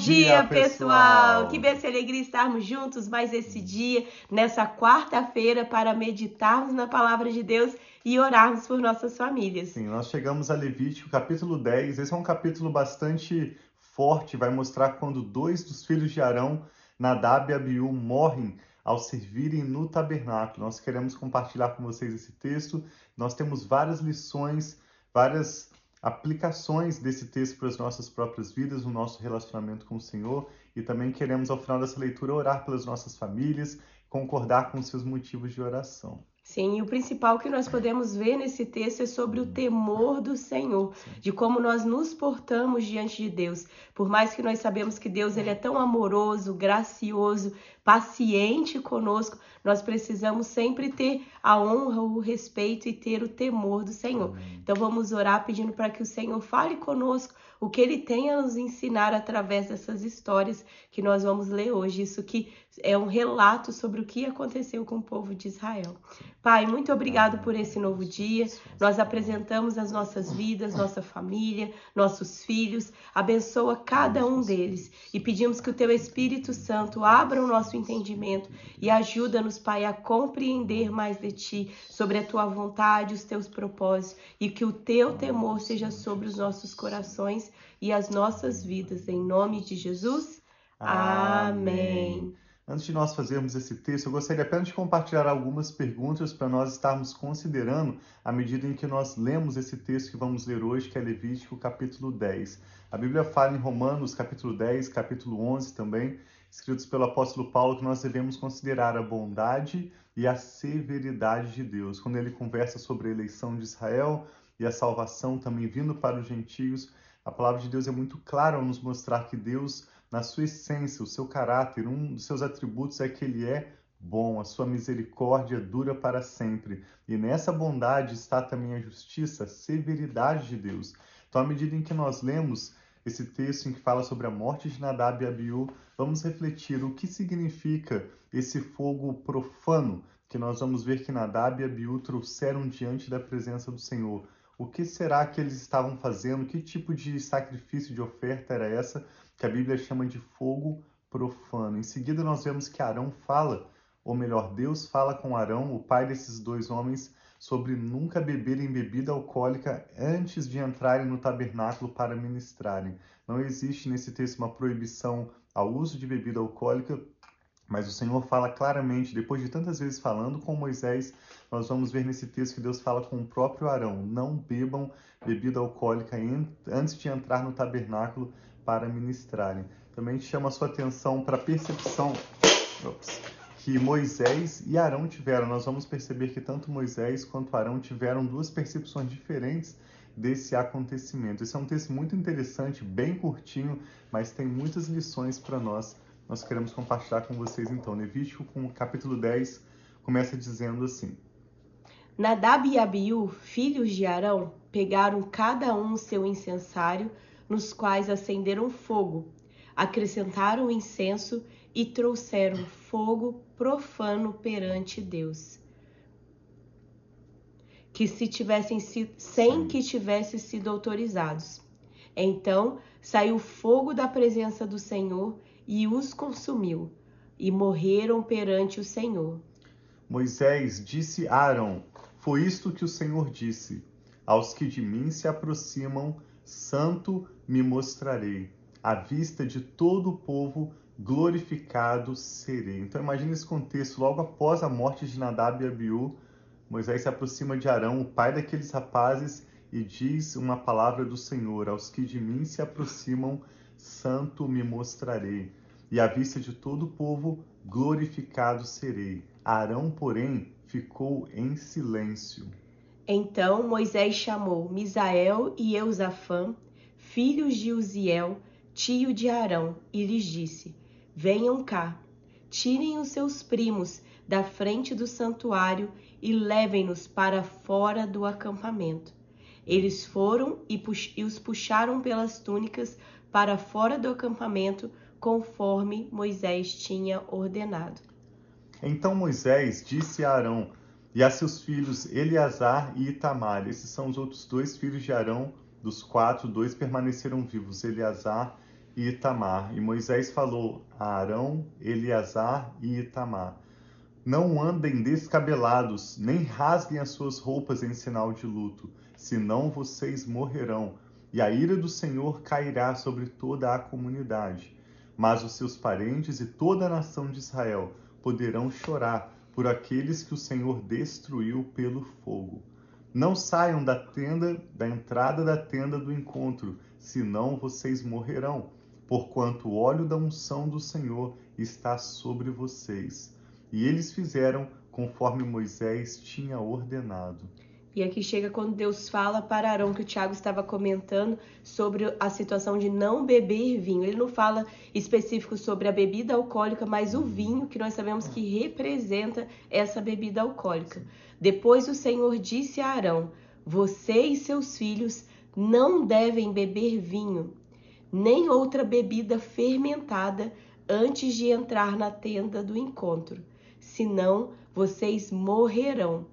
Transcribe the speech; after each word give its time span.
dia, 0.00 0.44
pessoal! 0.44 1.46
Que 1.48 1.58
bênção 1.58 1.90
e 1.90 1.92
alegria 1.92 2.22
estarmos 2.22 2.64
juntos 2.64 3.06
mais 3.06 3.32
esse 3.32 3.60
dia, 3.60 4.06
nessa 4.30 4.66
quarta-feira, 4.66 5.64
para 5.64 5.94
meditarmos 5.94 6.72
na 6.72 6.86
palavra 6.86 7.30
de 7.30 7.42
Deus 7.42 7.74
e 8.04 8.18
orarmos 8.18 8.66
por 8.66 8.78
nossas 8.78 9.16
famílias. 9.16 9.70
Sim, 9.70 9.86
nós 9.86 10.08
chegamos 10.08 10.50
a 10.50 10.54
Levítico, 10.54 11.10
capítulo 11.10 11.58
10. 11.58 11.98
Esse 11.98 12.12
é 12.12 12.16
um 12.16 12.22
capítulo 12.22 12.70
bastante 12.70 13.56
forte, 13.78 14.36
vai 14.36 14.50
mostrar 14.50 14.94
quando 14.94 15.22
dois 15.22 15.64
dos 15.64 15.84
filhos 15.84 16.10
de 16.10 16.22
Arão, 16.22 16.64
Nadab 16.98 17.50
e 17.50 17.54
Abiú, 17.54 17.92
morrem 17.92 18.56
ao 18.82 18.98
servirem 18.98 19.62
no 19.62 19.86
tabernáculo. 19.86 20.64
Nós 20.64 20.80
queremos 20.80 21.14
compartilhar 21.14 21.70
com 21.70 21.82
vocês 21.82 22.14
esse 22.14 22.32
texto. 22.32 22.82
Nós 23.16 23.34
temos 23.34 23.64
várias 23.64 24.00
lições, 24.00 24.80
várias 25.12 25.69
aplicações 26.02 26.98
desse 26.98 27.26
texto 27.26 27.58
para 27.58 27.68
as 27.68 27.76
nossas 27.76 28.08
próprias 28.08 28.52
vidas, 28.52 28.84
no 28.84 28.90
nosso 28.90 29.22
relacionamento 29.22 29.84
com 29.86 29.96
o 29.96 30.00
Senhor 30.00 30.48
e 30.74 30.82
também 30.82 31.12
queremos, 31.12 31.50
ao 31.50 31.58
final 31.58 31.80
dessa 31.80 32.00
leitura, 32.00 32.34
orar 32.34 32.64
pelas 32.64 32.86
nossas 32.86 33.16
famílias, 33.16 33.78
concordar 34.08 34.72
com 34.72 34.78
os 34.78 34.88
seus 34.88 35.04
motivos 35.04 35.52
de 35.52 35.60
oração. 35.60 36.24
Sim, 36.42 36.78
e 36.78 36.82
o 36.82 36.86
principal 36.86 37.38
que 37.38 37.48
nós 37.48 37.68
podemos 37.68 38.16
ver 38.16 38.36
nesse 38.36 38.66
texto 38.66 39.02
é 39.02 39.06
sobre 39.06 39.38
o 39.38 39.46
temor 39.46 40.20
do 40.20 40.36
Senhor, 40.36 40.92
de 41.20 41.30
como 41.30 41.60
nós 41.60 41.84
nos 41.84 42.12
portamos 42.12 42.84
diante 42.84 43.22
de 43.22 43.30
Deus. 43.30 43.66
Por 43.94 44.08
mais 44.08 44.34
que 44.34 44.42
nós 44.42 44.58
sabemos 44.58 44.98
que 44.98 45.08
Deus 45.08 45.36
ele 45.36 45.50
é 45.50 45.54
tão 45.54 45.78
amoroso, 45.78 46.54
gracioso, 46.54 47.54
paciente 47.90 48.78
conosco, 48.78 49.36
nós 49.64 49.82
precisamos 49.82 50.46
sempre 50.46 50.92
ter 50.92 51.26
a 51.42 51.60
honra, 51.60 52.00
o 52.00 52.20
respeito 52.20 52.88
e 52.88 52.92
ter 52.92 53.20
o 53.20 53.28
temor 53.28 53.82
do 53.82 53.92
Senhor. 53.92 54.38
Então 54.62 54.76
vamos 54.76 55.10
orar 55.10 55.44
pedindo 55.44 55.72
para 55.72 55.90
que 55.90 56.00
o 56.00 56.06
Senhor 56.06 56.40
fale 56.40 56.76
conosco 56.76 57.34
o 57.60 57.68
que 57.68 57.80
ele 57.80 57.98
tem 57.98 58.30
a 58.30 58.40
nos 58.40 58.56
ensinar 58.56 59.12
através 59.12 59.68
dessas 59.68 60.02
histórias 60.02 60.64
que 60.90 61.02
nós 61.02 61.22
vamos 61.22 61.48
ler 61.48 61.72
hoje. 61.72 62.02
Isso 62.02 62.22
que 62.22 62.50
é 62.82 62.96
um 62.96 63.06
relato 63.06 63.70
sobre 63.70 64.00
o 64.00 64.06
que 64.06 64.24
aconteceu 64.24 64.82
com 64.84 64.96
o 64.96 65.02
povo 65.02 65.34
de 65.34 65.48
Israel. 65.48 65.94
Pai, 66.42 66.66
muito 66.66 66.90
obrigado 66.90 67.42
por 67.42 67.54
esse 67.54 67.78
novo 67.78 68.02
dia. 68.02 68.46
Nós 68.80 68.98
apresentamos 68.98 69.76
as 69.76 69.92
nossas 69.92 70.32
vidas, 70.32 70.74
nossa 70.74 71.02
família, 71.02 71.70
nossos 71.94 72.42
filhos. 72.46 72.90
Abençoa 73.14 73.76
cada 73.76 74.24
um 74.24 74.40
deles 74.40 74.90
e 75.12 75.20
pedimos 75.20 75.60
que 75.60 75.68
o 75.68 75.74
teu 75.74 75.90
Espírito 75.90 76.54
Santo 76.54 77.04
abra 77.04 77.44
o 77.44 77.46
nosso 77.46 77.76
entendimento 77.80 78.48
e 78.80 78.88
ajuda-nos, 78.88 79.58
Pai, 79.58 79.84
a 79.84 79.92
compreender 79.92 80.90
mais 80.90 81.18
de 81.18 81.32
ti, 81.32 81.74
sobre 81.88 82.18
a 82.18 82.24
tua 82.24 82.46
vontade, 82.46 83.14
os 83.14 83.24
teus 83.24 83.48
propósitos 83.48 84.16
e 84.38 84.48
que 84.48 84.64
o 84.64 84.72
teu 84.72 85.16
temor 85.16 85.60
seja 85.60 85.90
sobre 85.90 86.28
os 86.28 86.36
nossos 86.36 86.74
corações 86.74 87.50
e 87.80 87.92
as 87.92 88.10
nossas 88.10 88.64
vidas. 88.64 89.08
Em 89.08 89.20
nome 89.20 89.60
de 89.62 89.74
Jesus. 89.74 90.40
Amém. 90.78 92.34
Antes 92.70 92.84
de 92.84 92.92
nós 92.92 93.16
fazermos 93.16 93.56
esse 93.56 93.74
texto, 93.74 94.06
eu 94.06 94.12
gostaria 94.12 94.44
apenas 94.44 94.68
de 94.68 94.74
compartilhar 94.74 95.26
algumas 95.26 95.72
perguntas 95.72 96.32
para 96.32 96.48
nós 96.48 96.72
estarmos 96.72 97.12
considerando 97.12 97.98
à 98.24 98.30
medida 98.30 98.64
em 98.64 98.74
que 98.74 98.86
nós 98.86 99.16
lemos 99.16 99.56
esse 99.56 99.76
texto 99.76 100.12
que 100.12 100.16
vamos 100.16 100.46
ler 100.46 100.62
hoje, 100.62 100.88
que 100.88 100.96
é 100.96 101.00
Levítico 101.00 101.56
capítulo 101.56 102.12
10. 102.12 102.62
A 102.92 102.96
Bíblia 102.96 103.24
fala 103.24 103.56
em 103.56 103.60
Romanos 103.60 104.14
capítulo 104.14 104.56
10, 104.56 104.88
capítulo 104.88 105.44
11 105.48 105.74
também, 105.74 106.20
escritos 106.50 106.84
pelo 106.84 107.04
apóstolo 107.04 107.50
Paulo, 107.50 107.78
que 107.78 107.84
nós 107.84 108.02
devemos 108.02 108.36
considerar 108.36 108.96
a 108.96 109.02
bondade 109.02 109.92
e 110.16 110.26
a 110.26 110.36
severidade 110.36 111.52
de 111.52 111.62
Deus. 111.62 112.00
Quando 112.00 112.16
ele 112.16 112.30
conversa 112.30 112.78
sobre 112.78 113.08
a 113.08 113.12
eleição 113.12 113.56
de 113.56 113.62
Israel 113.62 114.26
e 114.58 114.66
a 114.66 114.72
salvação 114.72 115.38
também 115.38 115.66
vindo 115.66 115.94
para 115.94 116.18
os 116.18 116.26
gentios, 116.26 116.92
a 117.24 117.30
palavra 117.30 117.60
de 117.60 117.68
Deus 117.68 117.86
é 117.86 117.90
muito 117.90 118.18
clara 118.18 118.56
ao 118.56 118.64
nos 118.64 118.80
mostrar 118.80 119.24
que 119.28 119.36
Deus 119.36 119.88
na 120.10 120.24
sua 120.24 120.44
essência, 120.44 121.04
o 121.04 121.06
seu 121.06 121.26
caráter, 121.26 121.86
um 121.86 122.14
dos 122.14 122.24
seus 122.24 122.42
atributos 122.42 123.00
é 123.00 123.08
que 123.08 123.24
ele 123.24 123.46
é 123.46 123.72
bom, 124.00 124.40
a 124.40 124.44
sua 124.44 124.66
misericórdia 124.66 125.60
dura 125.60 125.94
para 125.94 126.20
sempre. 126.20 126.84
E 127.06 127.16
nessa 127.16 127.52
bondade 127.52 128.14
está 128.14 128.42
também 128.42 128.74
a 128.74 128.80
justiça, 128.80 129.44
a 129.44 129.46
severidade 129.46 130.48
de 130.48 130.56
Deus. 130.56 130.94
Então, 131.28 131.42
à 131.42 131.46
medida 131.46 131.76
em 131.76 131.82
que 131.82 131.94
nós 131.94 132.22
lemos 132.22 132.74
esse 133.04 133.24
texto 133.26 133.68
em 133.68 133.72
que 133.72 133.80
fala 133.80 134.02
sobre 134.02 134.26
a 134.26 134.30
morte 134.30 134.68
de 134.68 134.80
Nadab 134.80 135.22
e 135.22 135.26
Abiú, 135.26 135.68
vamos 135.96 136.22
refletir 136.22 136.84
o 136.84 136.94
que 136.94 137.06
significa 137.06 138.08
esse 138.32 138.60
fogo 138.60 139.14
profano 139.14 140.04
que 140.28 140.38
nós 140.38 140.60
vamos 140.60 140.84
ver 140.84 141.04
que 141.04 141.10
Nadab 141.10 141.60
e 141.60 141.64
Abiú 141.64 141.98
trouxeram 141.98 142.68
diante 142.68 143.10
da 143.10 143.18
presença 143.18 143.70
do 143.70 143.78
Senhor. 143.78 144.28
O 144.56 144.66
que 144.66 144.84
será 144.84 145.26
que 145.26 145.40
eles 145.40 145.54
estavam 145.54 145.96
fazendo? 145.96 146.46
Que 146.46 146.60
tipo 146.60 146.94
de 146.94 147.18
sacrifício, 147.18 147.94
de 147.94 148.00
oferta 148.00 148.54
era 148.54 148.68
essa? 148.68 149.04
que 149.40 149.46
a 149.46 149.48
Bíblia 149.48 149.78
chama 149.78 150.04
de 150.04 150.18
fogo 150.18 150.84
profano. 151.08 151.78
Em 151.78 151.82
seguida, 151.82 152.22
nós 152.22 152.44
vemos 152.44 152.68
que 152.68 152.82
Arão 152.82 153.10
fala, 153.10 153.70
ou 154.04 154.14
melhor, 154.14 154.52
Deus 154.52 154.86
fala 154.86 155.14
com 155.14 155.34
Arão, 155.34 155.74
o 155.74 155.82
pai 155.82 156.06
desses 156.06 156.38
dois 156.38 156.70
homens, 156.70 157.10
sobre 157.40 157.74
nunca 157.74 158.20
beberem 158.20 158.70
bebida 158.70 159.12
alcoólica 159.12 159.86
antes 159.98 160.46
de 160.46 160.58
entrarem 160.58 161.06
no 161.06 161.16
tabernáculo 161.16 161.90
para 161.90 162.14
ministrarem. 162.14 162.98
Não 163.26 163.40
existe 163.40 163.88
nesse 163.88 164.12
texto 164.12 164.38
uma 164.38 164.50
proibição 164.50 165.30
ao 165.54 165.72
uso 165.72 165.98
de 165.98 166.06
bebida 166.06 166.38
alcoólica, 166.38 167.00
mas 167.66 167.88
o 167.88 167.92
Senhor 167.92 168.20
fala 168.26 168.50
claramente, 168.50 169.14
depois 169.14 169.40
de 169.40 169.48
tantas 169.48 169.78
vezes 169.78 169.98
falando 169.98 170.38
com 170.38 170.54
Moisés, 170.54 171.14
nós 171.50 171.66
vamos 171.66 171.90
ver 171.90 172.04
nesse 172.04 172.26
texto 172.26 172.56
que 172.56 172.60
Deus 172.60 172.82
fala 172.82 173.00
com 173.00 173.16
o 173.16 173.26
próprio 173.26 173.70
Arão: 173.70 174.04
não 174.04 174.36
bebam 174.36 174.90
bebida 175.24 175.60
alcoólica 175.60 176.18
antes 176.66 176.98
de 176.98 177.08
entrar 177.08 177.42
no 177.42 177.52
tabernáculo 177.52 178.34
para 178.66 178.86
ministrarem. 178.86 179.64
Também 179.94 180.20
chama 180.20 180.48
a 180.48 180.52
sua 180.52 180.68
atenção 180.68 181.24
para 181.24 181.36
a 181.36 181.40
percepção 181.40 182.12
ops, 182.84 183.20
que 183.64 183.78
Moisés 183.78 184.62
e 184.66 184.78
Arão 184.78 185.06
tiveram. 185.06 185.46
Nós 185.46 185.66
vamos 185.66 185.84
perceber 185.84 186.28
que 186.28 186.40
tanto 186.40 186.70
Moisés 186.70 187.24
quanto 187.24 187.54
Arão 187.54 187.78
tiveram 187.78 188.24
duas 188.24 188.48
percepções 188.48 189.10
diferentes 189.10 189.76
desse 190.16 190.56
acontecimento. 190.56 191.42
Esse 191.42 191.54
é 191.54 191.58
um 191.58 191.66
texto 191.66 191.92
muito 191.92 192.16
interessante, 192.16 192.82
bem 192.82 193.14
curtinho, 193.14 193.78
mas 194.10 194.30
tem 194.30 194.46
muitas 194.46 194.88
lições 194.88 195.38
para 195.38 195.58
nós. 195.58 195.94
Nós 196.26 196.42
queremos 196.42 196.72
compartilhar 196.72 197.22
com 197.22 197.34
vocês 197.34 197.70
então. 197.70 197.94
Levítico, 197.94 198.44
com 198.44 198.64
o 198.64 198.72
capítulo 198.72 199.16
10, 199.16 199.62
começa 200.02 200.38
dizendo 200.38 200.84
assim: 200.84 201.14
Nadab 202.16 202.66
e 202.66 202.78
Abiú, 202.78 203.28
filhos 203.28 203.90
de 203.90 204.06
Arão, 204.06 204.54
pegaram 204.72 205.22
cada 205.22 205.74
um 205.74 205.98
seu 205.98 206.24
incensário 206.24 207.10
nos 207.46 207.74
quais 207.74 208.08
acenderam 208.08 208.70
fogo, 208.70 209.28
acrescentaram 209.76 210.70
incenso 210.70 211.44
e 211.74 211.84
trouxeram 211.84 212.64
fogo 212.66 213.42
profano 213.56 214.32
perante 214.32 215.00
Deus. 215.00 215.58
Que 217.92 218.08
se 218.08 218.26
tivessem 218.26 218.80
sido, 218.80 219.12
sem 219.18 219.66
que 219.66 219.82
tivessem 219.82 220.38
sido 220.38 220.68
autorizados. 220.70 221.60
Então 222.16 222.78
saiu 223.00 223.38
fogo 223.38 223.94
da 223.94 224.08
presença 224.08 224.66
do 224.66 224.78
Senhor 224.78 225.38
e 225.66 225.86
os 225.86 226.12
consumiu, 226.12 226.90
e 227.38 227.50
morreram 227.50 228.22
perante 228.22 228.80
o 228.80 228.84
Senhor. 228.84 229.40
Moisés 230.08 230.84
disse 230.84 231.28
a 231.28 231.36
Arão: 231.36 231.84
Foi 232.18 232.42
isto 232.42 232.72
que 232.72 232.84
o 232.84 232.88
Senhor 232.88 233.30
disse: 233.30 233.84
Aos 234.26 234.52
que 234.52 234.66
de 234.66 234.82
mim 234.82 235.10
se 235.10 235.28
aproximam, 235.28 236.16
santo 236.44 237.28
me 237.46 237.62
mostrarei. 237.62 238.50
À 238.82 238.94
vista 238.94 239.46
de 239.46 239.60
todo 239.60 240.10
o 240.10 240.16
povo, 240.16 240.72
glorificado 241.02 242.14
serei. 242.14 242.80
Então 242.80 243.00
imagine 243.00 243.32
esse 243.32 243.46
contexto, 243.46 244.00
logo 244.00 244.20
após 244.20 244.62
a 244.62 244.68
morte 244.68 245.06
de 245.06 245.18
Nadab 245.18 245.64
e 245.64 245.66
Abiú, 245.66 246.14
Moisés 246.68 247.02
se 247.02 247.08
aproxima 247.08 247.56
de 247.56 247.68
Arão, 247.68 248.00
o 248.00 248.04
pai 248.04 248.32
daqueles 248.32 248.70
rapazes, 248.70 249.46
e 249.72 249.82
diz 249.82 250.36
uma 250.36 250.56
palavra 250.56 251.04
do 251.04 251.16
Senhor: 251.16 251.68
Aos 251.68 251.88
que 251.88 252.04
de 252.04 252.20
mim 252.20 252.44
se 252.44 252.60
aproximam, 252.60 253.40
santo 253.76 254.46
me 254.46 254.62
mostrarei. 254.62 255.50
E 255.90 255.98
à 255.98 256.06
vista 256.06 256.38
de 256.38 256.52
todo 256.52 256.84
o 256.84 256.90
povo, 256.90 257.44
glorificado 257.64 258.64
serei. 258.64 259.24
Arão, 259.44 259.90
porém, 259.90 260.52
ficou 260.66 261.26
em 261.32 261.56
silêncio. 261.56 262.46
Então 263.08 263.66
Moisés 263.66 264.14
chamou 264.14 264.68
Misael 264.70 265.54
e 265.56 265.74
Eusafã, 265.74 266.54
filhos 266.96 267.56
de 267.56 267.72
Uziel, 267.72 268.38
tio 268.74 269.12
de 269.12 269.28
Arão, 269.28 269.76
e 269.92 270.04
lhes 270.04 270.24
disse: 270.24 270.74
Venham 271.14 271.62
cá, 271.64 271.96
tirem 272.48 272.98
os 272.98 273.08
seus 273.08 273.42
primos 273.42 274.00
da 274.26 274.42
frente 274.44 274.94
do 274.94 275.06
santuário 275.06 275.90
e 276.22 276.32
levem-nos 276.32 277.06
para 277.06 277.42
fora 277.42 278.06
do 278.06 278.24
acampamento. 278.24 279.12
Eles 279.66 280.04
foram 280.04 280.58
e, 280.68 280.82
e 281.16 281.24
os 281.24 281.38
puxaram 281.38 282.00
pelas 282.00 282.38
túnicas 282.38 282.96
para 283.30 283.56
fora 283.56 283.98
do 283.98 284.08
acampamento, 284.08 284.90
conforme 285.18 286.08
Moisés 286.10 286.74
tinha 286.74 287.22
ordenado. 287.28 288.00
Então 288.82 289.14
Moisés 289.14 289.84
disse 289.84 290.24
a 290.24 290.32
Arão: 290.32 290.70
e 291.14 291.22
a 291.22 291.30
seus 291.30 291.62
filhos 291.62 292.10
Eleazar 292.12 292.92
e 292.96 293.08
Itamar. 293.08 293.68
Esses 293.68 293.90
são 293.90 294.08
os 294.08 294.16
outros 294.16 294.44
dois 294.44 294.76
filhos 294.76 295.02
de 295.02 295.12
Arão, 295.12 295.52
dos 295.82 296.02
quatro, 296.02 296.48
dois 296.48 296.74
permaneceram 296.74 297.42
vivos, 297.42 297.84
Eleazar 297.84 298.56
e 298.56 298.69
e 299.00 299.08
Itamar. 299.08 299.74
E 299.74 299.80
Moisés 299.80 300.30
falou 300.30 300.84
a 300.98 301.14
Arão, 301.14 301.64
Eleazar 301.80 302.76
e 302.82 302.98
Itamar: 302.98 303.58
Não 304.26 304.62
andem 304.62 305.02
descabelados, 305.02 306.18
nem 306.18 306.42
rasguem 306.42 306.98
as 306.98 307.08
suas 307.08 307.38
roupas 307.38 307.82
em 307.82 307.94
sinal 307.94 308.30
de 308.30 308.44
luto, 308.44 308.90
senão 309.16 309.70
vocês 309.70 310.26
morrerão, 310.26 310.96
e 311.32 311.40
a 311.40 311.50
ira 311.50 311.78
do 311.78 311.88
Senhor 311.88 312.42
cairá 312.42 312.94
sobre 312.94 313.24
toda 313.24 313.74
a 313.74 313.78
comunidade. 313.78 314.76
Mas 315.16 315.42
os 315.42 315.52
seus 315.52 315.78
parentes 315.78 316.38
e 316.38 316.44
toda 316.44 316.84
a 316.84 316.90
nação 316.90 317.30
de 317.30 317.38
Israel 317.38 317.94
poderão 318.22 318.70
chorar 318.70 319.34
por 319.54 319.66
aqueles 319.66 320.22
que 320.22 320.34
o 320.34 320.36
Senhor 320.36 320.82
destruiu 320.82 321.64
pelo 321.74 322.02
fogo. 322.02 322.62
Não 323.14 323.34
saiam 323.34 323.82
da 323.82 323.98
tenda, 323.98 324.62
da 324.74 324.86
entrada 324.86 325.42
da 325.42 325.56
tenda 325.56 325.98
do 325.98 326.12
encontro, 326.12 326.78
senão 326.98 327.56
vocês 327.56 328.02
morrerão 328.02 328.78
porquanto 329.10 329.68
o 329.68 329.76
óleo 329.76 330.04
da 330.04 330.16
unção 330.16 330.68
do 330.68 330.78
Senhor 330.78 331.34
está 331.58 331.98
sobre 331.98 332.48
vocês. 332.48 333.34
E 333.72 333.84
eles 333.84 334.12
fizeram 334.12 334.68
conforme 334.92 335.42
Moisés 335.42 336.16
tinha 336.16 336.60
ordenado. 336.60 337.40
E 337.92 338.04
aqui 338.04 338.22
chega 338.22 338.48
quando 338.48 338.76
Deus 338.76 339.08
fala 339.08 339.42
para 339.42 339.68
Arão, 339.68 339.92
que 339.92 340.02
o 340.02 340.04
Tiago 340.04 340.32
estava 340.32 340.62
comentando 340.62 341.36
sobre 341.64 342.14
a 342.20 342.30
situação 342.30 342.78
de 342.78 342.88
não 342.88 343.26
beber 343.26 343.80
vinho. 343.80 344.04
Ele 344.04 344.16
não 344.16 344.28
fala 344.28 344.64
específico 344.94 345.56
sobre 345.56 345.88
a 345.88 345.92
bebida 345.92 346.34
alcoólica, 346.34 346.86
mas 346.86 347.12
o 347.12 347.22
vinho, 347.22 347.66
que 347.66 347.80
nós 347.80 347.94
sabemos 347.94 348.28
que 348.28 348.60
representa 348.60 349.48
essa 349.68 350.00
bebida 350.00 350.42
alcoólica. 350.42 351.04
Depois 351.40 351.88
o 351.88 351.96
Senhor 351.96 352.38
disse 352.38 352.80
a 352.80 352.86
Arão: 352.86 353.32
Você 353.66 354.20
e 354.20 354.36
seus 354.36 354.78
filhos 354.78 355.24
não 355.56 356.06
devem 356.06 356.52
beber 356.52 357.00
vinho, 357.00 357.54
nem 358.12 358.48
outra 358.48 358.84
bebida 358.84 359.38
fermentada 359.38 360.52
antes 360.88 361.34
de 361.34 361.48
entrar 361.48 361.96
na 361.96 362.10
tenda 362.10 362.62
do 362.62 362.76
encontro, 362.76 363.42
senão 363.78 364.50
vocês 364.74 365.30
morrerão. 365.30 366.26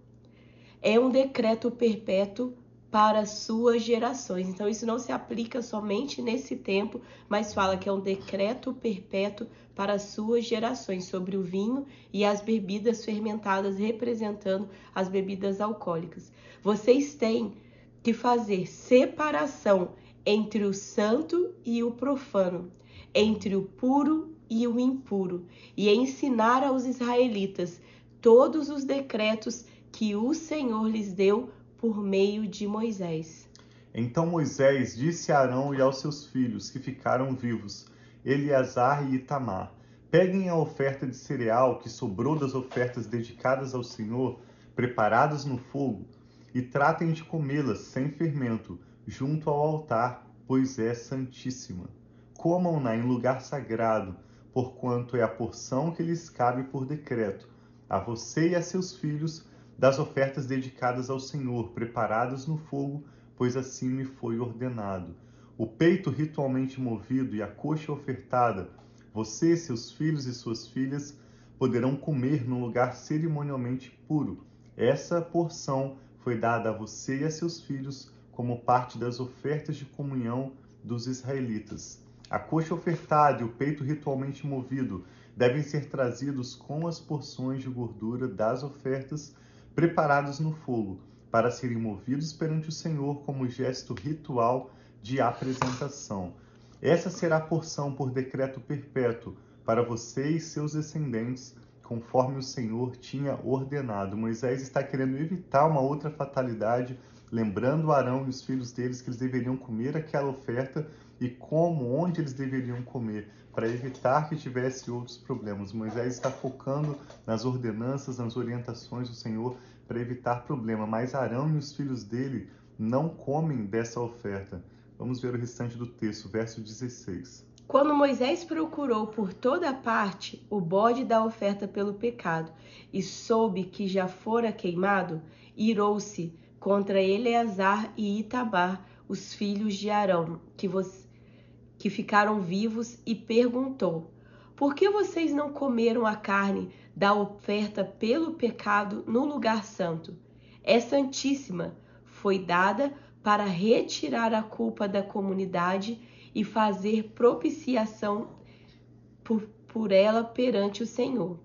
É 0.81 0.99
um 0.99 1.09
decreto 1.09 1.69
perpétuo 1.69 2.53
para 2.89 3.25
suas 3.25 3.83
gerações. 3.83 4.47
Então, 4.47 4.67
isso 4.67 4.85
não 4.85 4.97
se 4.97 5.11
aplica 5.11 5.61
somente 5.61 6.21
nesse 6.21 6.55
tempo, 6.55 7.01
mas 7.27 7.53
fala 7.53 7.77
que 7.77 7.89
é 7.89 7.91
um 7.91 7.99
decreto 7.99 8.73
perpétuo 8.73 9.47
para 9.75 9.99
suas 9.99 10.45
gerações 10.45 11.05
sobre 11.05 11.37
o 11.37 11.43
vinho 11.43 11.85
e 12.11 12.25
as 12.25 12.41
bebidas 12.41 13.03
fermentadas, 13.05 13.77
representando 13.77 14.69
as 14.95 15.07
bebidas 15.07 15.61
alcoólicas. 15.61 16.31
Vocês 16.63 17.13
têm 17.13 17.53
que 18.01 18.13
fazer 18.13 18.65
separação 18.67 19.89
entre 20.29 20.65
o 20.65 20.73
santo 20.73 21.55
e 21.63 21.81
o 21.81 21.91
profano, 21.91 22.69
entre 23.15 23.55
o 23.55 23.61
puro 23.61 24.35
e 24.49 24.67
o 24.67 24.77
impuro, 24.77 25.45
e 25.75 25.89
ensinar 25.89 26.63
aos 26.63 26.83
israelitas 26.83 27.79
todos 28.19 28.69
os 28.69 28.83
decretos 28.83 29.63
que 29.89 30.17
o 30.17 30.33
Senhor 30.33 30.89
lhes 30.89 31.13
deu 31.13 31.49
por 31.77 32.03
meio 32.03 32.45
de 32.45 32.67
Moisés. 32.67 33.47
Então 33.95 34.27
Moisés 34.27 34.97
disse 34.97 35.31
a 35.31 35.39
Arão 35.39 35.73
e 35.73 35.81
aos 35.81 36.01
seus 36.01 36.25
filhos 36.25 36.69
que 36.69 36.77
ficaram 36.77 37.33
vivos, 37.33 37.85
Eleazar 38.25 39.09
e 39.09 39.15
Itamar: 39.15 39.73
Peguem 40.11 40.49
a 40.49 40.57
oferta 40.57 41.07
de 41.07 41.15
cereal 41.15 41.79
que 41.79 41.89
sobrou 41.89 42.37
das 42.37 42.53
ofertas 42.53 43.07
dedicadas 43.07 43.73
ao 43.73 43.81
Senhor, 43.81 44.41
preparadas 44.75 45.45
no 45.45 45.57
fogo, 45.57 46.05
e 46.53 46.61
tratem 46.61 47.13
de 47.13 47.23
comê-las 47.23 47.79
sem 47.79 48.09
fermento, 48.09 48.77
junto 49.07 49.49
ao 49.49 49.59
altar, 49.59 50.29
pois 50.45 50.77
é 50.77 50.93
santíssima. 50.93 51.89
Comam-na 52.37 52.95
em 52.95 53.01
lugar 53.01 53.41
sagrado, 53.41 54.15
porquanto 54.51 55.15
é 55.15 55.23
a 55.23 55.27
porção 55.27 55.91
que 55.91 56.03
lhes 56.03 56.29
cabe 56.29 56.63
por 56.63 56.85
decreto, 56.85 57.47
a 57.89 57.97
você 57.99 58.49
e 58.49 58.55
a 58.55 58.61
seus 58.61 58.93
filhos, 58.93 59.47
das 59.77 59.97
ofertas 59.97 60.45
dedicadas 60.45 61.09
ao 61.09 61.19
Senhor, 61.19 61.69
preparadas 61.69 62.45
no 62.45 62.57
fogo, 62.57 63.03
pois 63.37 63.55
assim 63.55 63.89
me 63.89 64.03
foi 64.03 64.39
ordenado. 64.39 65.15
O 65.57 65.65
peito 65.65 66.09
ritualmente 66.09 66.81
movido 66.81 67.35
e 67.35 67.41
a 67.41 67.47
coxa 67.47 67.91
ofertada, 67.91 68.69
você, 69.13 69.55
seus 69.55 69.91
filhos 69.91 70.25
e 70.25 70.33
suas 70.33 70.67
filhas 70.67 71.17
poderão 71.57 71.95
comer 71.95 72.47
num 72.47 72.59
lugar 72.59 72.93
cerimonialmente 72.95 73.89
puro. 74.07 74.45
Essa 74.75 75.21
porção 75.21 75.97
foi 76.19 76.37
dada 76.37 76.69
a 76.69 76.77
você 76.77 77.21
e 77.21 77.23
a 77.23 77.31
seus 77.31 77.59
filhos 77.61 78.11
como 78.37 78.59
parte 78.59 78.99
das 78.99 79.19
ofertas 79.19 79.77
de 79.77 79.83
comunhão 79.83 80.51
dos 80.83 81.07
israelitas. 81.07 81.99
A 82.29 82.37
coxa 82.37 82.75
ofertada 82.75 83.41
e 83.41 83.43
o 83.43 83.49
peito 83.49 83.83
ritualmente 83.83 84.45
movido 84.45 85.05
devem 85.35 85.63
ser 85.63 85.89
trazidos 85.89 86.53
com 86.53 86.85
as 86.85 86.99
porções 86.99 87.63
de 87.63 87.67
gordura 87.67 88.27
das 88.27 88.61
ofertas 88.61 89.33
preparadas 89.73 90.39
no 90.39 90.51
fogo, 90.51 90.99
para 91.31 91.49
serem 91.49 91.79
movidos 91.79 92.31
perante 92.31 92.69
o 92.69 92.71
Senhor 92.71 93.23
como 93.23 93.49
gesto 93.49 93.95
ritual 93.95 94.69
de 95.01 95.19
apresentação. 95.19 96.33
Essa 96.79 97.09
será 97.09 97.37
a 97.37 97.41
porção 97.41 97.91
por 97.91 98.11
decreto 98.11 98.61
perpétuo 98.61 99.35
para 99.65 99.81
você 99.81 100.29
e 100.29 100.39
seus 100.39 100.73
descendentes, 100.73 101.55
conforme 101.81 102.37
o 102.37 102.43
Senhor 102.43 102.97
tinha 102.97 103.39
ordenado. 103.43 104.15
Moisés 104.15 104.61
está 104.61 104.83
querendo 104.83 105.17
evitar 105.17 105.65
uma 105.65 105.81
outra 105.81 106.11
fatalidade 106.11 106.99
lembrando 107.31 107.91
Arão 107.91 108.25
e 108.25 108.29
os 108.29 108.41
filhos 108.41 108.71
deles 108.71 109.01
que 109.01 109.09
eles 109.09 109.19
deveriam 109.19 109.57
comer 109.57 109.97
aquela 109.97 110.29
oferta 110.29 110.87
e 111.19 111.29
como, 111.29 111.93
onde 111.95 112.21
eles 112.21 112.33
deveriam 112.33 112.81
comer, 112.83 113.29
para 113.53 113.67
evitar 113.67 114.29
que 114.29 114.35
tivesse 114.35 114.89
outros 114.91 115.17
problemas. 115.17 115.73
Moisés 115.73 116.13
está 116.13 116.29
focando 116.29 116.97
nas 117.25 117.43
ordenanças, 117.43 118.19
nas 118.19 118.37
orientações 118.37 119.09
do 119.09 119.15
Senhor 119.15 119.57
para 119.87 119.99
evitar 119.99 120.43
problema, 120.43 120.85
mas 120.85 121.15
Arão 121.15 121.49
e 121.49 121.57
os 121.57 121.73
filhos 121.73 122.03
dele 122.03 122.49
não 122.77 123.09
comem 123.09 123.65
dessa 123.65 123.99
oferta. 123.99 124.63
Vamos 124.97 125.21
ver 125.21 125.33
o 125.33 125.37
restante 125.37 125.77
do 125.77 125.87
texto, 125.87 126.29
verso 126.29 126.61
16. 126.61 127.47
Quando 127.67 127.95
Moisés 127.95 128.43
procurou 128.43 129.07
por 129.07 129.33
toda 129.33 129.73
parte 129.73 130.45
o 130.49 130.61
bode 130.61 131.03
da 131.03 131.23
oferta 131.23 131.67
pelo 131.67 131.95
pecado 131.95 132.51
e 132.93 133.03
soube 133.03 133.65
que 133.65 133.87
já 133.87 134.07
fora 134.07 134.51
queimado, 134.51 135.21
irou-se 135.55 136.33
contra 136.67 137.01
Eleazar 137.01 137.93
e 137.95 138.19
Itabar, 138.19 138.85
os 139.07 139.33
filhos 139.33 139.75
de 139.75 139.89
Arão, 139.89 140.41
que, 140.57 140.69
que 141.79 141.89
ficaram 141.89 142.41
vivos, 142.41 142.99
e 143.05 143.15
perguntou: 143.15 144.11
Por 144.53 144.75
que 144.75 144.89
vocês 144.89 145.31
não 145.31 145.53
comeram 145.53 146.05
a 146.05 146.13
carne 146.13 146.69
da 146.93 147.13
oferta 147.13 147.85
pelo 147.85 148.33
pecado 148.33 149.05
no 149.07 149.23
lugar 149.23 149.63
santo? 149.63 150.13
É 150.61 150.77
santíssima, 150.81 151.73
foi 152.03 152.37
dada 152.37 152.93
para 153.23 153.45
retirar 153.45 154.33
a 154.33 154.43
culpa 154.43 154.89
da 154.89 155.01
comunidade 155.01 155.97
e 156.35 156.43
fazer 156.43 157.13
propiciação 157.15 158.31
por, 159.23 159.43
por 159.69 159.93
ela 159.93 160.21
perante 160.21 160.83
o 160.83 160.85
Senhor. 160.85 161.39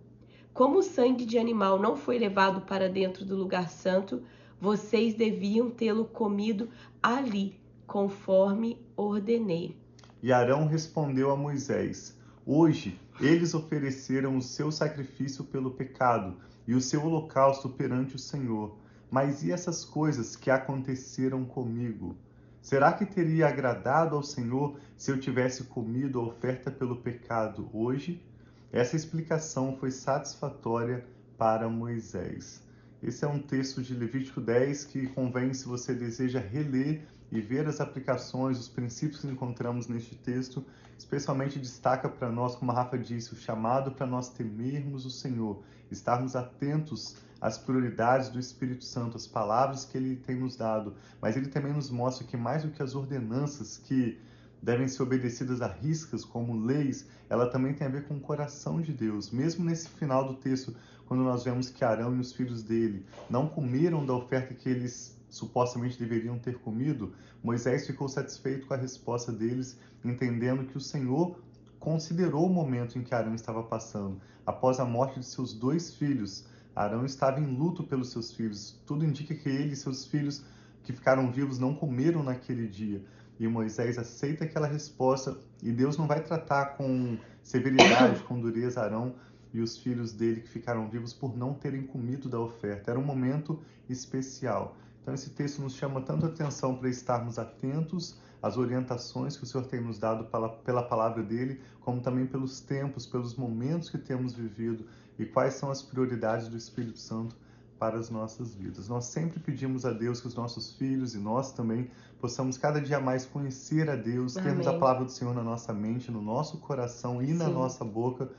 Como 0.53 0.81
o 0.81 0.83
sangue 0.83 1.25
de 1.25 1.39
animal 1.39 1.79
não 1.79 1.95
foi 1.95 2.19
levado 2.19 2.63
para 2.63 2.89
dentro 2.89 3.25
do 3.25 3.37
lugar 3.37 3.69
santo, 3.69 4.21
vocês 4.63 5.15
deviam 5.15 5.69
tê-lo 5.69 6.05
comido 6.05 6.69
ali, 7.03 7.61
conforme 7.85 8.79
ordenei. 8.97 9.77
E 10.23 10.33
Arão 10.33 10.69
respondeu 10.69 11.33
a 11.33 11.37
Moisés: 11.37 12.17
Hoje 12.47 12.97
eles 13.21 13.55
ofereceram 13.55 14.37
o 14.37 14.41
seu 14.41 14.71
sacrifício 14.71 15.43
pelo 15.43 15.73
pecado 15.73 16.37
e 16.65 16.77
o 16.77 16.81
seu 16.81 17.05
holocausto 17.05 17.71
perante 17.71 18.15
o 18.15 18.21
Senhor. 18.21 18.77
Mas 19.11 19.43
e 19.43 19.51
essas 19.51 19.85
coisas 19.85 20.37
que 20.37 20.49
aconteceram 20.49 21.45
comigo? 21.45 22.15
Será 22.61 22.93
que 22.93 23.05
teria 23.05 23.49
agradado 23.49 24.15
ao 24.15 24.23
Senhor 24.23 24.79
se 24.97 25.11
eu 25.11 25.19
tivesse 25.19 25.65
comido 25.65 26.21
a 26.21 26.23
oferta 26.23 26.71
pelo 26.71 26.99
pecado 26.99 27.69
hoje? 27.73 28.23
Essa 28.71 28.95
explicação 28.95 29.77
foi 29.77 29.91
satisfatória 29.91 31.05
para 31.37 31.69
Moisés. 31.69 32.63
Esse 33.03 33.25
é 33.25 33.29
um 33.29 33.41
texto 33.41 33.83
de 33.83 33.95
Levítico 33.95 34.41
10 34.41 34.85
que 34.85 35.09
convém, 35.09 35.53
se 35.53 35.67
você 35.67 35.93
deseja 35.93 36.39
reler 36.39 37.03
e 37.33 37.41
ver 37.41 37.67
as 37.67 37.81
aplicações, 37.81 38.61
os 38.61 38.69
princípios 38.69 39.23
que 39.23 39.27
encontramos 39.27 39.89
neste 39.89 40.15
texto, 40.15 40.65
especialmente 40.97 41.59
destaca 41.59 42.09
para 42.09 42.31
nós, 42.31 42.55
como 42.55 42.71
a 42.71 42.75
Rafa 42.75 42.97
disse, 42.97 43.33
o 43.33 43.37
chamado 43.37 43.91
para 43.91 44.07
nós 44.07 44.29
temermos 44.29 45.05
o 45.05 45.11
Senhor, 45.11 45.65
estarmos 45.91 46.37
atentos 46.37 47.17
às 47.41 47.59
prioridades 47.59 48.29
do 48.29 48.39
Espírito 48.39 48.85
Santo, 48.85 49.17
às 49.17 49.27
palavras 49.27 49.85
que 49.85 49.99
ele 49.99 50.15
tem 50.15 50.37
nos 50.37 50.55
dado, 50.55 50.95
mas 51.21 51.37
ele 51.37 51.49
também 51.49 51.73
nos 51.73 51.91
mostra 51.91 52.25
que 52.25 52.37
mais 52.37 52.63
do 52.63 52.71
que 52.71 52.85
as 52.85 52.95
ordenanças 52.95 53.79
que 53.79 54.17
devem 54.63 54.87
ser 54.87 55.03
obedecidas 55.03 55.61
a 55.61 55.67
riscas 55.67 56.25
como 56.25 56.57
leis, 56.57 57.07
ela 57.29 57.51
também 57.51 57.75
tem 57.75 57.87
a 57.87 57.91
ver 57.91 58.05
com 58.05 58.15
o 58.15 58.21
coração 58.21 58.81
de 58.81 58.93
Deus. 58.93 59.31
Mesmo 59.31 59.65
nesse 59.65 59.89
final 59.89 60.27
do 60.27 60.35
texto, 60.35 60.75
quando 61.07 61.25
nós 61.25 61.43
vemos 61.43 61.69
que 61.69 61.85
Arão 61.85 62.17
e 62.17 62.21
os 62.21 62.33
filhos 62.33 62.63
dele 62.63 63.05
não 63.29 63.49
comeram 63.49 64.07
da 64.07 64.15
oferta 64.15 64.55
que 64.55 64.69
eles 64.69 65.21
supostamente 65.29 65.99
deveriam 65.99 66.39
ter 66.39 66.59
comido, 66.59 67.13
Moisés 67.43 67.87
ficou 67.87 68.09
satisfeito 68.09 68.67
com 68.67 68.75
a 68.75 68.77
resposta 68.77 69.33
deles, 69.33 69.79
entendendo 70.05 70.65
que 70.65 70.77
o 70.77 70.81
Senhor 70.81 71.37
considerou 71.81 72.47
o 72.47 72.53
momento 72.53 72.97
em 72.97 73.03
que 73.03 73.15
Arão 73.15 73.35
estava 73.35 73.65
passando. 73.65 74.21
Após 74.47 74.79
a 74.79 74.85
morte 74.85 75.19
de 75.19 75.27
seus 75.27 75.53
dois 75.53 75.95
filhos, 75.95 76.47
Arão 76.77 77.05
estava 77.05 77.41
em 77.41 77.47
luto 77.47 77.83
pelos 77.83 78.11
seus 78.11 78.33
filhos. 78.33 78.81
Tudo 78.87 79.05
indica 79.05 79.35
que 79.35 79.49
ele 79.49 79.73
e 79.73 79.77
seus 79.77 80.07
filhos 80.07 80.45
que 80.85 80.93
ficaram 80.93 81.31
vivos 81.31 81.59
não 81.59 81.75
comeram 81.75 82.23
naquele 82.23 82.69
dia. 82.69 83.05
E 83.39 83.49
Moisés 83.49 83.99
aceita 83.99 84.45
aquela 84.45 84.67
resposta 84.67 85.37
e 85.63 85.73
Deus 85.73 85.97
não 85.97 86.07
vai 86.07 86.23
tratar 86.23 86.77
com 86.77 87.19
severidade, 87.43 88.23
com 88.25 88.41
dureza 88.41 88.81
Arão 88.81 89.15
e 89.53 89.61
os 89.61 89.77
filhos 89.77 90.13
dele 90.13 90.41
que 90.41 90.49
ficaram 90.49 90.89
vivos 90.89 91.13
por 91.13 91.37
não 91.37 91.55
terem 91.55 91.83
comido 91.83 92.29
da 92.29 92.39
oferta. 92.39 92.91
Era 92.91 93.01
um 93.01 93.05
momento 93.05 93.61
especial. 93.89 94.77
Então 95.03 95.15
esse 95.15 95.31
texto 95.31 95.61
nos 95.61 95.75
chama 95.75 96.01
tanto 96.01 96.27
atenção 96.27 96.77
para 96.77 96.89
estarmos 96.89 97.39
atentos 97.39 98.17
às 98.41 98.57
orientações 98.57 99.37
que 99.37 99.45
o 99.45 99.47
Senhor 99.47 99.67
tem 99.67 99.81
nos 99.81 99.99
dado 99.99 100.25
pela, 100.25 100.49
pela 100.49 100.83
palavra 100.83 101.23
dele, 101.23 101.61
como 101.81 102.01
também 102.01 102.27
pelos 102.27 102.61
tempos, 102.61 103.07
pelos 103.07 103.35
momentos 103.35 103.91
que 103.91 103.99
temos 103.99 104.33
vivido 104.33 104.87
e 105.19 105.25
quais 105.27 105.55
são 105.55 105.71
as 105.71 105.83
prioridades 105.83 106.49
do 106.49 106.57
Espírito 106.57 106.99
Santo 106.99 107.37
para 107.83 107.99
as 107.99 108.11
nossas 108.11 108.55
vidas. 108.55 108.89
Nós 108.89 109.07
sempre 109.07 109.41
pedimos 109.41 109.85
a 109.85 109.91
Deus 109.91 110.21
que 110.21 110.29
os 110.29 110.37
nossos 110.37 110.71
filhos 110.71 111.17
e 111.17 111.19
nós 111.19 111.51
também 111.51 111.91
possamos 112.21 112.57
cada 112.57 112.81
dia 112.81 113.01
mais 113.01 113.27
conhecer 113.27 113.91
a 113.91 113.97
Deus, 113.97 114.37
Amém. 114.37 114.51
termos 114.51 114.69
a 114.69 114.79
palavra 114.79 115.05
do 115.05 115.11
Senhor 115.11 115.35
na 115.35 115.43
nossa 115.43 115.73
mente, 115.73 116.09
no 116.09 116.23
nosso 116.23 116.59
coração 116.59 117.21
e 117.21 117.27
Sim. 117.27 117.35
na 117.35 117.49
nossa 117.49 117.85
boca, 117.85 118.31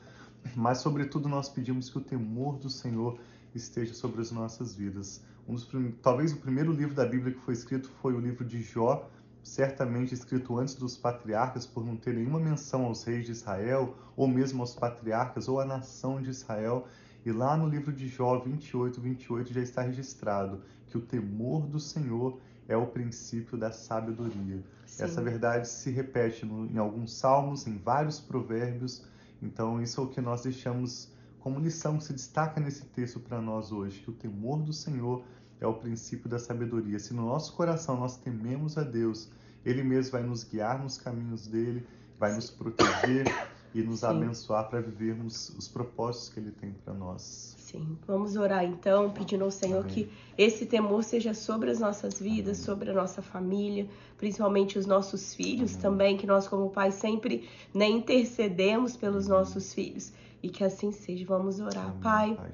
mas 0.56 0.78
sobretudo 0.78 1.28
nós 1.28 1.50
pedimos 1.50 1.90
que 1.90 1.98
o 1.98 2.00
temor 2.00 2.56
do 2.56 2.70
Senhor 2.70 3.18
esteja 3.54 3.92
sobre 3.92 4.22
as 4.22 4.30
nossas 4.30 4.74
vidas. 4.74 5.20
Um 5.46 5.52
dos, 5.52 5.68
talvez 6.00 6.32
o 6.32 6.36
primeiro 6.36 6.72
livro 6.72 6.94
da 6.94 7.04
Bíblia 7.04 7.34
que 7.34 7.40
foi 7.40 7.52
escrito 7.52 7.90
foi 8.00 8.14
o 8.14 8.20
livro 8.20 8.46
de 8.46 8.62
Jó, 8.62 9.10
certamente 9.42 10.14
escrito 10.14 10.58
antes 10.58 10.74
dos 10.74 10.96
patriarcas, 10.96 11.66
por 11.66 11.84
não 11.84 11.98
ter 11.98 12.14
nenhuma 12.14 12.40
menção 12.40 12.86
aos 12.86 13.04
reis 13.04 13.26
de 13.26 13.32
Israel, 13.32 13.94
ou 14.16 14.26
mesmo 14.26 14.62
aos 14.62 14.74
patriarcas, 14.74 15.48
ou 15.48 15.60
à 15.60 15.66
nação 15.66 16.22
de 16.22 16.30
Israel. 16.30 16.88
E 17.24 17.32
lá 17.32 17.56
no 17.56 17.68
livro 17.68 17.92
de 17.92 18.06
Jó 18.06 18.38
28, 18.38 19.00
28 19.00 19.52
já 19.52 19.60
está 19.60 19.82
registrado 19.82 20.60
que 20.86 20.98
o 20.98 21.00
temor 21.00 21.66
do 21.66 21.80
Senhor 21.80 22.38
é 22.68 22.76
o 22.76 22.86
princípio 22.86 23.56
da 23.56 23.72
sabedoria. 23.72 24.62
Sim. 24.86 25.04
Essa 25.04 25.22
verdade 25.22 25.68
se 25.68 25.90
repete 25.90 26.44
no, 26.44 26.66
em 26.66 26.78
alguns 26.78 27.14
salmos, 27.14 27.66
em 27.66 27.78
vários 27.78 28.20
provérbios. 28.20 29.06
Então, 29.42 29.80
isso 29.82 30.00
é 30.00 30.04
o 30.04 30.08
que 30.08 30.20
nós 30.20 30.42
deixamos 30.42 31.12
como 31.40 31.60
lição 31.60 31.98
que 31.98 32.04
se 32.04 32.12
destaca 32.12 32.60
nesse 32.60 32.84
texto 32.86 33.20
para 33.20 33.40
nós 33.40 33.70
hoje, 33.70 34.00
que 34.00 34.10
o 34.10 34.14
temor 34.14 34.62
do 34.62 34.72
Senhor 34.72 35.24
é 35.60 35.66
o 35.66 35.74
princípio 35.74 36.28
da 36.28 36.38
sabedoria. 36.38 36.98
Se 36.98 37.12
no 37.12 37.26
nosso 37.26 37.54
coração 37.54 37.98
nós 37.98 38.16
tememos 38.16 38.78
a 38.78 38.82
Deus, 38.82 39.30
Ele 39.64 39.82
mesmo 39.82 40.12
vai 40.12 40.22
nos 40.22 40.44
guiar 40.44 40.82
nos 40.82 40.98
caminhos 40.98 41.46
dele, 41.46 41.86
vai 42.18 42.34
nos 42.34 42.50
proteger 42.50 43.26
e 43.74 43.82
nos 43.82 44.00
Sim. 44.00 44.06
abençoar 44.06 44.68
para 44.70 44.80
vivermos 44.80 45.50
os 45.58 45.66
propósitos 45.66 46.28
que 46.28 46.40
Ele 46.40 46.52
tem 46.52 46.72
para 46.84 46.94
nós. 46.94 47.56
Sim, 47.58 47.98
vamos 48.06 48.36
orar 48.36 48.64
então, 48.64 49.10
pedindo 49.10 49.42
ao 49.42 49.50
Senhor 49.50 49.80
Amém. 49.80 49.92
que 49.92 50.10
esse 50.38 50.64
temor 50.64 51.02
seja 51.02 51.34
sobre 51.34 51.70
as 51.70 51.80
nossas 51.80 52.20
vidas, 52.20 52.58
Amém. 52.58 52.66
sobre 52.66 52.90
a 52.90 52.94
nossa 52.94 53.20
família, 53.20 53.88
principalmente 54.16 54.78
os 54.78 54.86
nossos 54.86 55.34
filhos 55.34 55.72
Amém. 55.72 55.82
também, 55.82 56.16
que 56.16 56.26
nós 56.26 56.46
como 56.46 56.70
pais 56.70 56.94
sempre 56.94 57.48
né, 57.74 57.88
intercedemos 57.88 58.96
pelos 58.96 59.26
nossos 59.26 59.74
filhos. 59.74 60.12
E 60.40 60.50
que 60.50 60.62
assim 60.62 60.92
seja. 60.92 61.24
Vamos 61.24 61.58
orar. 61.58 61.94
Pai, 62.02 62.34
Pai 62.34 62.52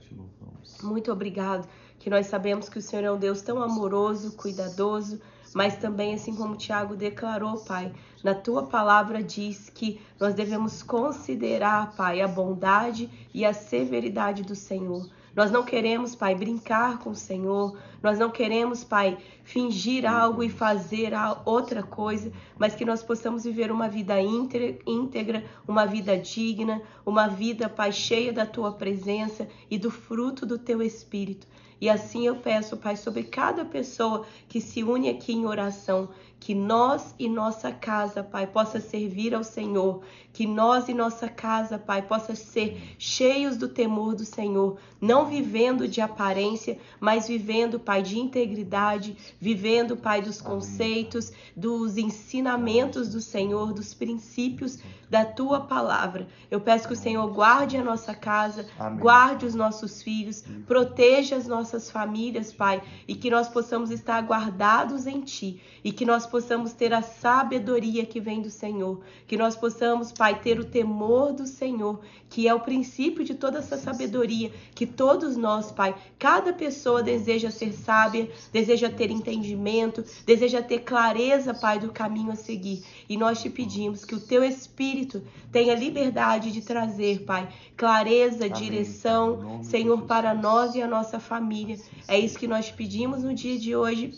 muito 0.82 1.10
obrigado, 1.12 1.68
que 1.98 2.08
nós 2.08 2.26
sabemos 2.26 2.68
que 2.68 2.78
o 2.78 2.82
Senhor 2.82 3.04
é 3.04 3.12
um 3.12 3.18
Deus 3.18 3.42
tão 3.42 3.62
amoroso, 3.62 4.32
cuidadoso, 4.32 5.20
mas 5.54 5.76
também, 5.76 6.14
assim 6.14 6.34
como 6.34 6.56
Tiago 6.56 6.94
declarou, 6.96 7.58
Pai, 7.58 7.92
na 8.22 8.34
tua 8.34 8.64
palavra 8.66 9.22
diz 9.22 9.70
que 9.70 10.00
nós 10.18 10.34
devemos 10.34 10.82
considerar, 10.82 11.94
Pai, 11.96 12.20
a 12.20 12.28
bondade 12.28 13.10
e 13.34 13.44
a 13.44 13.52
severidade 13.52 14.42
do 14.42 14.54
Senhor. 14.54 15.08
Nós 15.34 15.50
não 15.50 15.62
queremos, 15.62 16.14
Pai, 16.14 16.34
brincar 16.34 16.98
com 16.98 17.10
o 17.10 17.14
Senhor. 17.14 17.78
Nós 18.02 18.18
não 18.18 18.30
queremos, 18.30 18.82
Pai, 18.82 19.16
fingir 19.44 20.04
algo 20.04 20.42
e 20.42 20.48
fazer 20.48 21.12
outra 21.44 21.82
coisa, 21.82 22.32
mas 22.58 22.74
que 22.74 22.84
nós 22.84 23.02
possamos 23.02 23.44
viver 23.44 23.70
uma 23.70 23.88
vida 23.88 24.16
íntegra, 24.20 25.44
uma 25.66 25.86
vida 25.86 26.16
digna, 26.18 26.82
uma 27.06 27.28
vida, 27.28 27.68
Pai, 27.68 27.92
cheia 27.92 28.32
da 28.32 28.44
tua 28.44 28.72
presença 28.72 29.48
e 29.70 29.78
do 29.78 29.90
fruto 29.90 30.44
do 30.44 30.58
teu 30.58 30.82
espírito. 30.82 31.46
E 31.80 31.88
assim 31.88 32.26
eu 32.26 32.36
peço, 32.36 32.76
Pai, 32.76 32.96
sobre 32.96 33.22
cada 33.24 33.64
pessoa 33.64 34.26
que 34.48 34.60
se 34.60 34.82
une 34.84 35.08
aqui 35.08 35.32
em 35.32 35.46
oração, 35.46 36.08
que 36.40 36.54
nós 36.54 37.14
e 37.18 37.28
nossa 37.28 37.70
casa, 37.70 38.24
Pai, 38.24 38.46
possa 38.46 38.80
servir 38.80 39.34
ao 39.34 39.44
Senhor, 39.44 40.00
que 40.32 40.46
nós 40.46 40.88
e 40.88 40.94
nossa 40.94 41.28
casa, 41.28 41.78
Pai, 41.78 42.00
possa 42.00 42.34
ser 42.34 42.96
cheios 42.98 43.58
do 43.58 43.68
temor 43.68 44.14
do 44.14 44.24
Senhor, 44.24 44.78
não 44.98 45.26
vivendo 45.26 45.86
de 45.86 46.00
aparência, 46.00 46.78
mas 46.98 47.28
vivendo, 47.28 47.78
Pai, 47.78 48.02
de 48.02 48.18
integridade, 48.18 49.16
vivendo, 49.38 49.98
Pai, 49.98 50.22
dos 50.22 50.40
conceitos, 50.40 51.30
dos 51.54 51.98
ensinamentos 51.98 53.10
do 53.10 53.20
Senhor, 53.20 53.74
dos 53.74 53.92
princípios 53.92 54.78
da 55.10 55.24
tua 55.24 55.60
palavra. 55.60 56.28
Eu 56.50 56.60
peço 56.60 56.86
que 56.86 56.94
o 56.94 56.96
Senhor 56.96 57.26
guarde 57.32 57.76
a 57.76 57.82
nossa 57.82 58.14
casa, 58.14 58.66
Amém. 58.78 58.98
guarde 58.98 59.44
os 59.44 59.54
nossos 59.54 60.02
filhos, 60.02 60.44
proteja 60.66 61.36
as 61.36 61.46
nossas 61.46 61.90
famílias, 61.90 62.52
Pai, 62.52 62.80
e 63.06 63.14
que 63.14 63.28
nós 63.28 63.48
possamos 63.48 63.90
estar 63.90 64.22
guardados 64.22 65.06
em 65.06 65.20
ti 65.20 65.60
e 65.82 65.92
que 65.92 66.06
nós 66.06 66.26
possamos 66.30 66.72
ter 66.72 66.94
a 66.94 67.02
sabedoria 67.02 68.06
que 68.06 68.20
vem 68.20 68.40
do 68.40 68.48
Senhor, 68.48 69.00
que 69.26 69.36
nós 69.36 69.56
possamos, 69.56 70.12
Pai, 70.12 70.40
ter 70.40 70.58
o 70.58 70.64
temor 70.64 71.32
do 71.32 71.46
Senhor, 71.46 72.00
que 72.28 72.46
é 72.46 72.54
o 72.54 72.60
princípio 72.60 73.24
de 73.24 73.34
toda 73.34 73.58
essa 73.58 73.76
sabedoria, 73.76 74.52
que 74.74 74.86
todos 74.86 75.36
nós, 75.36 75.72
Pai, 75.72 75.94
cada 76.18 76.52
pessoa 76.52 77.02
deseja 77.02 77.50
ser 77.50 77.72
sábia, 77.72 78.30
deseja 78.52 78.88
ter 78.88 79.10
entendimento, 79.10 80.04
deseja 80.24 80.62
ter 80.62 80.80
clareza, 80.80 81.52
Pai, 81.52 81.78
do 81.78 81.90
caminho 81.90 82.30
a 82.30 82.36
seguir. 82.36 82.84
E 83.08 83.16
nós 83.16 83.42
te 83.42 83.50
pedimos 83.50 84.04
que 84.04 84.14
o 84.14 84.20
teu 84.20 84.44
Espírito 84.44 85.22
tenha 85.50 85.74
liberdade 85.74 86.52
de 86.52 86.62
trazer, 86.62 87.24
Pai, 87.24 87.48
clareza, 87.76 88.46
Amém. 88.46 88.56
direção, 88.56 89.60
Senhor, 89.64 90.02
para 90.02 90.32
nós 90.32 90.74
e 90.74 90.80
a 90.80 90.86
nossa 90.86 91.18
família. 91.18 91.76
É 92.06 92.18
isso 92.18 92.38
que 92.38 92.46
nós 92.46 92.66
te 92.66 92.74
pedimos 92.74 93.24
no 93.24 93.34
dia 93.34 93.58
de 93.58 93.74
hoje 93.74 94.14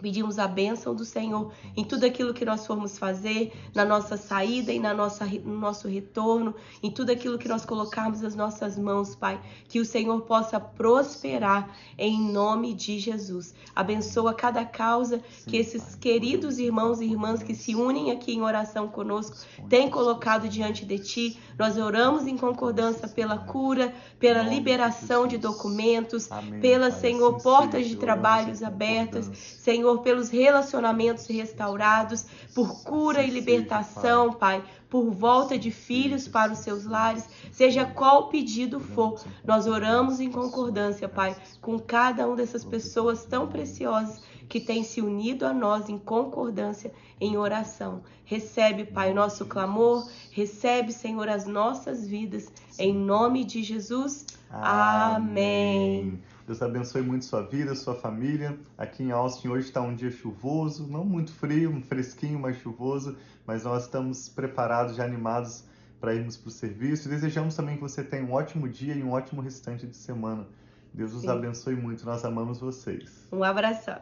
Pedimos 0.00 0.38
a 0.38 0.48
bênção 0.48 0.94
do 0.94 1.04
Senhor 1.04 1.52
em 1.76 1.84
tudo 1.84 2.04
aquilo 2.04 2.32
que 2.32 2.44
nós 2.44 2.66
formos 2.66 2.98
fazer, 2.98 3.52
na 3.74 3.84
nossa 3.84 4.16
saída 4.16 4.72
e 4.72 4.78
na 4.78 4.94
nossa, 4.94 5.24
no 5.26 5.58
nosso 5.58 5.88
retorno, 5.88 6.54
em 6.82 6.90
tudo 6.90 7.10
aquilo 7.10 7.38
que 7.38 7.48
nós 7.48 7.64
colocarmos 7.64 8.24
as 8.24 8.34
nossas 8.34 8.78
mãos, 8.78 9.14
Pai. 9.14 9.40
Que 9.68 9.80
o 9.80 9.84
Senhor 9.84 10.20
possa 10.22 10.58
prosperar 10.58 11.74
em 11.98 12.20
nome 12.20 12.74
de 12.74 12.98
Jesus. 12.98 13.54
Abençoa 13.74 14.32
cada 14.32 14.64
causa 14.64 15.20
que 15.46 15.56
esses 15.56 15.94
queridos 15.94 16.58
irmãos 16.58 17.00
e 17.00 17.04
irmãs 17.04 17.42
que 17.42 17.54
se 17.54 17.74
unem 17.74 18.10
aqui 18.10 18.32
em 18.32 18.42
oração 18.42 18.88
conosco 18.88 19.36
têm 19.68 19.90
colocado 19.90 20.48
diante 20.48 20.84
de 20.84 20.98
Ti. 20.98 21.38
Nós 21.58 21.76
oramos 21.76 22.26
em 22.26 22.36
concordância 22.36 23.06
pela 23.08 23.36
cura, 23.38 23.92
pela 24.18 24.42
liberação 24.42 25.26
de 25.26 25.36
documentos, 25.36 26.28
pela, 26.60 26.90
Senhor, 26.90 27.40
portas 27.42 27.86
de 27.86 27.96
trabalhos 27.96 28.62
abertas, 28.62 29.30
Senhor 29.58 29.89
Senhor, 29.90 29.98
pelos 30.02 30.28
relacionamentos 30.28 31.26
restaurados, 31.26 32.24
por 32.54 32.84
cura 32.84 33.22
e 33.22 33.30
libertação, 33.30 34.32
Pai, 34.32 34.62
por 34.88 35.10
volta 35.10 35.58
de 35.58 35.70
filhos 35.70 36.28
para 36.28 36.52
os 36.52 36.60
seus 36.60 36.84
lares, 36.84 37.28
seja 37.50 37.84
qual 37.84 38.28
pedido 38.28 38.78
for, 38.78 39.20
nós 39.44 39.66
oramos 39.66 40.20
em 40.20 40.30
concordância, 40.30 41.08
Pai, 41.08 41.36
com 41.60 41.78
cada 41.78 42.26
uma 42.26 42.36
dessas 42.36 42.64
pessoas 42.64 43.24
tão 43.24 43.48
preciosas 43.48 44.20
que 44.48 44.60
têm 44.60 44.82
se 44.82 45.00
unido 45.00 45.44
a 45.44 45.52
nós 45.52 45.88
em 45.88 45.98
concordância 45.98 46.92
em 47.20 47.36
oração. 47.36 48.02
Recebe, 48.24 48.84
Pai, 48.84 49.10
o 49.10 49.14
nosso 49.14 49.46
clamor, 49.46 50.08
recebe, 50.30 50.92
Senhor, 50.92 51.28
as 51.28 51.46
nossas 51.46 52.06
vidas, 52.06 52.52
em 52.78 52.94
nome 52.94 53.44
de 53.44 53.62
Jesus. 53.62 54.26
Amém. 54.50 56.20
Deus 56.50 56.62
abençoe 56.62 57.02
muito 57.02 57.24
sua 57.24 57.42
vida, 57.42 57.76
sua 57.76 57.94
família. 57.94 58.58
Aqui 58.76 59.04
em 59.04 59.12
Austin 59.12 59.46
hoje 59.46 59.68
está 59.68 59.80
um 59.80 59.94
dia 59.94 60.10
chuvoso, 60.10 60.84
não 60.88 61.04
muito 61.04 61.30
frio, 61.32 61.70
um 61.70 61.80
fresquinho, 61.80 62.40
mas 62.40 62.56
chuvoso, 62.56 63.16
mas 63.46 63.62
nós 63.62 63.84
estamos 63.84 64.28
preparados 64.28 64.98
e 64.98 65.00
animados 65.00 65.62
para 66.00 66.12
irmos 66.12 66.36
para 66.36 66.48
o 66.48 66.50
serviço. 66.50 67.06
E 67.06 67.10
desejamos 67.12 67.54
também 67.54 67.76
que 67.76 67.82
você 67.82 68.02
tenha 68.02 68.24
um 68.24 68.32
ótimo 68.32 68.68
dia 68.68 68.94
e 68.94 69.00
um 69.04 69.12
ótimo 69.12 69.40
restante 69.40 69.86
de 69.86 69.96
semana. 69.96 70.44
Deus 70.92 71.14
os 71.14 71.28
abençoe 71.28 71.76
muito. 71.76 72.04
Nós 72.04 72.24
amamos 72.24 72.58
vocês. 72.58 73.28
Um 73.30 73.44
abraço. 73.44 73.92